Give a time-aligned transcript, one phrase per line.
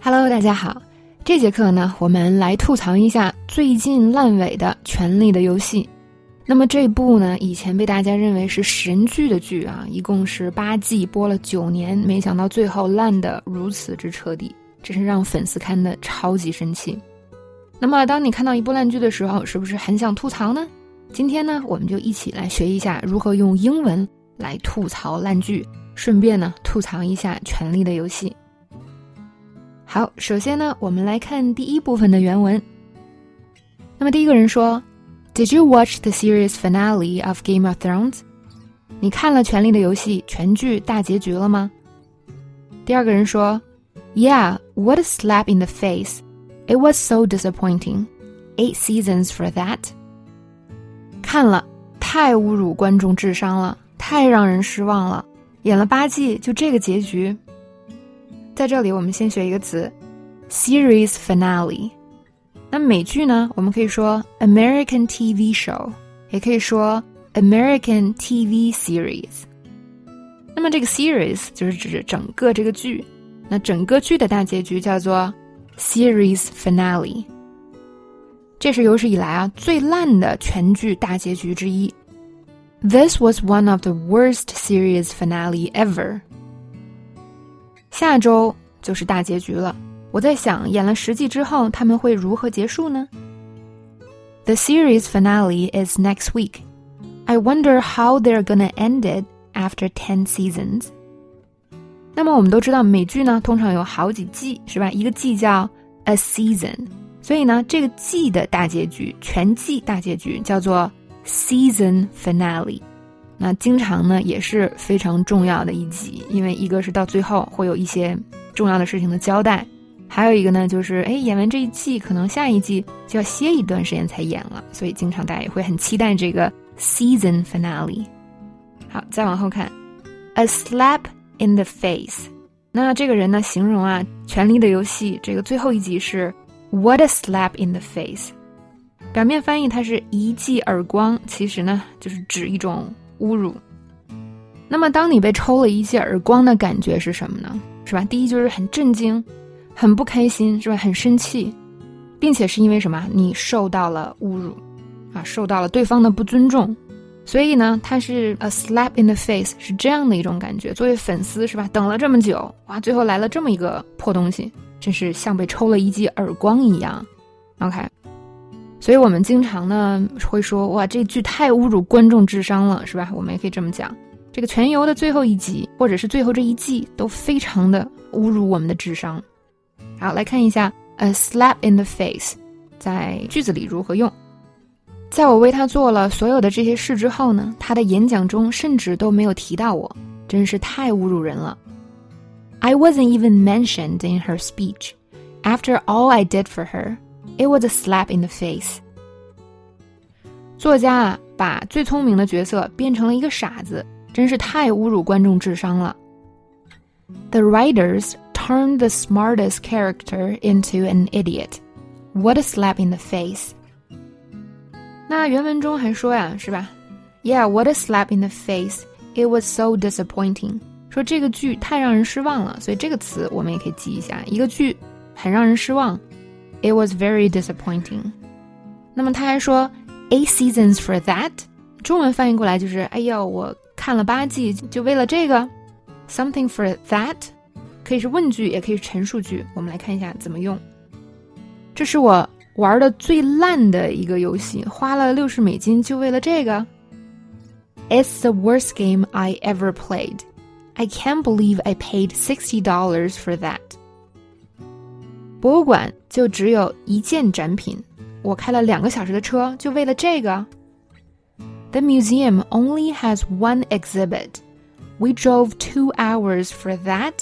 [0.00, 0.80] Hello，大家好。
[1.24, 5.82] 这节课呢，我们来吐槽一下最近烂尾的《权力的游戏》。
[6.46, 16.96] 那么这部呢，以前被大家认为是神剧的剧啊，一共是八季，播了九年，没想到最后烂的如此之彻底，真是让粉丝看的超级生气。
[17.80, 20.64] 那么，当你看到一部烂剧的时候，是不是很想吐槽呢？
[21.12, 28.30] 今天呢，我们就一起来学一下如何用英文来吐槽烂剧，顺便呢，吐槽一下《权力的游戏》。
[29.90, 32.60] 好，首先呢，我们来看第一部分的原文。
[33.96, 34.82] 那么第一个人说
[35.34, 38.18] ：“Did you watch the series finale of Game of Thrones？”
[39.00, 41.70] 你看了《权力的游戏》全剧大结局了吗？
[42.84, 43.58] 第二个人说
[44.14, 46.18] ：“Yeah, what a slap in the face!
[46.66, 48.04] It was so disappointing.
[48.58, 49.78] Eight seasons for that.”
[51.22, 51.64] 看了，
[51.98, 55.24] 太侮辱观众智商了，太让人失望了。
[55.62, 57.34] 演了八季，就这个结局。
[58.57, 59.91] 在这里，我们先学一个词，
[60.49, 61.89] series finale。
[62.69, 63.49] 那美剧呢？
[63.55, 65.91] 我们可以说 American TV show，
[66.31, 69.43] 也可以说 American TV series。
[70.55, 73.03] 那么这个 series 就是指整个这个剧，
[73.49, 75.33] 那整个剧的大结局叫做
[75.77, 77.23] series finale。
[78.59, 81.93] 这是有史以来啊最烂的全剧大结局之一。
[82.81, 86.21] This was one of the worst series finale ever.
[87.97, 89.75] 下周就是大结局了。
[90.11, 93.07] 我在想，演了十季之后，他们会如何结束呢？
[94.45, 96.55] The series finale is next week.
[97.25, 100.87] I wonder how they're gonna end it after ten seasons.
[102.13, 104.91] 那么我们都知道，美剧呢通常有好几季，是吧？
[104.91, 105.67] 一个季叫
[106.03, 106.75] a season，
[107.21, 110.91] 所以呢，这个季的大结局，全季大结局叫做
[111.25, 112.81] season finale。
[113.40, 118.18] 那经常呢也是非常重要的一集，因为一个是到最后会有一些
[118.52, 119.64] 重要的事情的交代，
[120.08, 128.04] 还有一个呢就是哎演完这一季，可能下一季就要歇一段时间才演了，所以经常大家也会很期待这个 season finale。
[128.88, 129.70] 好，再往后看
[130.34, 131.02] ，a slap
[131.38, 132.28] in the face。
[132.72, 136.34] 那这个人呢形容啊《权力的游戏》这个最后一集是
[136.70, 138.32] what a slap in the face。
[139.12, 142.92] 表面翻译它是一记耳光，其实呢就是指一种。
[143.20, 143.54] 侮辱。
[144.68, 147.58] 那么，当你被抽了一记耳光的感觉是什么呢？
[147.84, 148.04] 是吧？
[148.04, 149.24] 第一就是很震惊，
[149.74, 150.76] 很不开心，是吧？
[150.76, 151.54] 很生气，
[152.20, 153.06] 并且是因为什么？
[153.12, 154.54] 你受到了侮辱，
[155.14, 156.76] 啊，受到了对方的不尊重。
[157.24, 160.72] 所以呢，它是 a slap in the face，是这样的一种感觉。
[160.74, 161.68] 作为粉丝，是吧？
[161.72, 167.04] 等了这么久，哇，最后来了这么一个破东西，真是像被抽了一记耳光一样。
[167.60, 167.86] OK。
[168.80, 173.10] 所以我们经常呢会说，哇，这剧太侮辱观众智商了，是吧？
[173.14, 173.94] 我们也可以这么讲，
[174.32, 179.20] 这个全游的最后一集，或者是最后这一季，都非常的侮辱我们的智商。
[179.98, 182.36] 好，来看一下 a slap in the face
[182.78, 184.10] 在句子里如何用。
[185.10, 189.90] 在我为他做了所有的这些事之后呢，他的演讲中甚至都没有提到我，
[190.28, 191.56] 真是太侮辱人了。
[192.60, 194.90] I wasn't even mentioned in her speech.
[195.42, 196.96] After all I did for her.
[197.37, 198.77] It was a slap in the face。
[200.57, 205.95] 作家啊，把最聪明的角色变成了一个傻子，真是太侮辱观众智商了。
[207.31, 211.57] The writers turned the smartest character into an idiot.
[212.13, 213.51] What a slap in the face！
[215.09, 216.69] 那原文中还说呀，是吧？
[217.23, 218.83] Yeah, what a slap in the face!
[219.15, 220.59] It was so disappointing。
[220.89, 224.21] 说这个剧太让人失望了，所以这个词我们也可以记一下。
[224.25, 224.77] 一个剧
[225.15, 225.99] 很让人失望。
[226.61, 228.11] It was very disappointing。
[228.93, 229.69] 那么他还说，
[230.09, 231.31] eight seasons for that，
[231.83, 235.47] 中文翻译过来就是，哎呀，我看了八季，就为了这个，
[236.09, 237.15] something for that，
[237.83, 239.45] 可以是问句，也可以是陈述句。
[239.55, 240.57] 我们来看一下怎么用。
[241.75, 246.65] 这是我玩的最烂的一个游戏，花了六十美金就为了这个。
[247.89, 250.19] It's the worst game I ever played.
[250.75, 253.59] I can't believe I paid sixty dollars for that.
[255.41, 257.81] 博物馆就只有一件展品，
[258.21, 260.45] 我开了两个小时的车就为了这个。
[261.71, 264.35] The museum only has one exhibit.
[264.99, 267.13] We drove two hours for that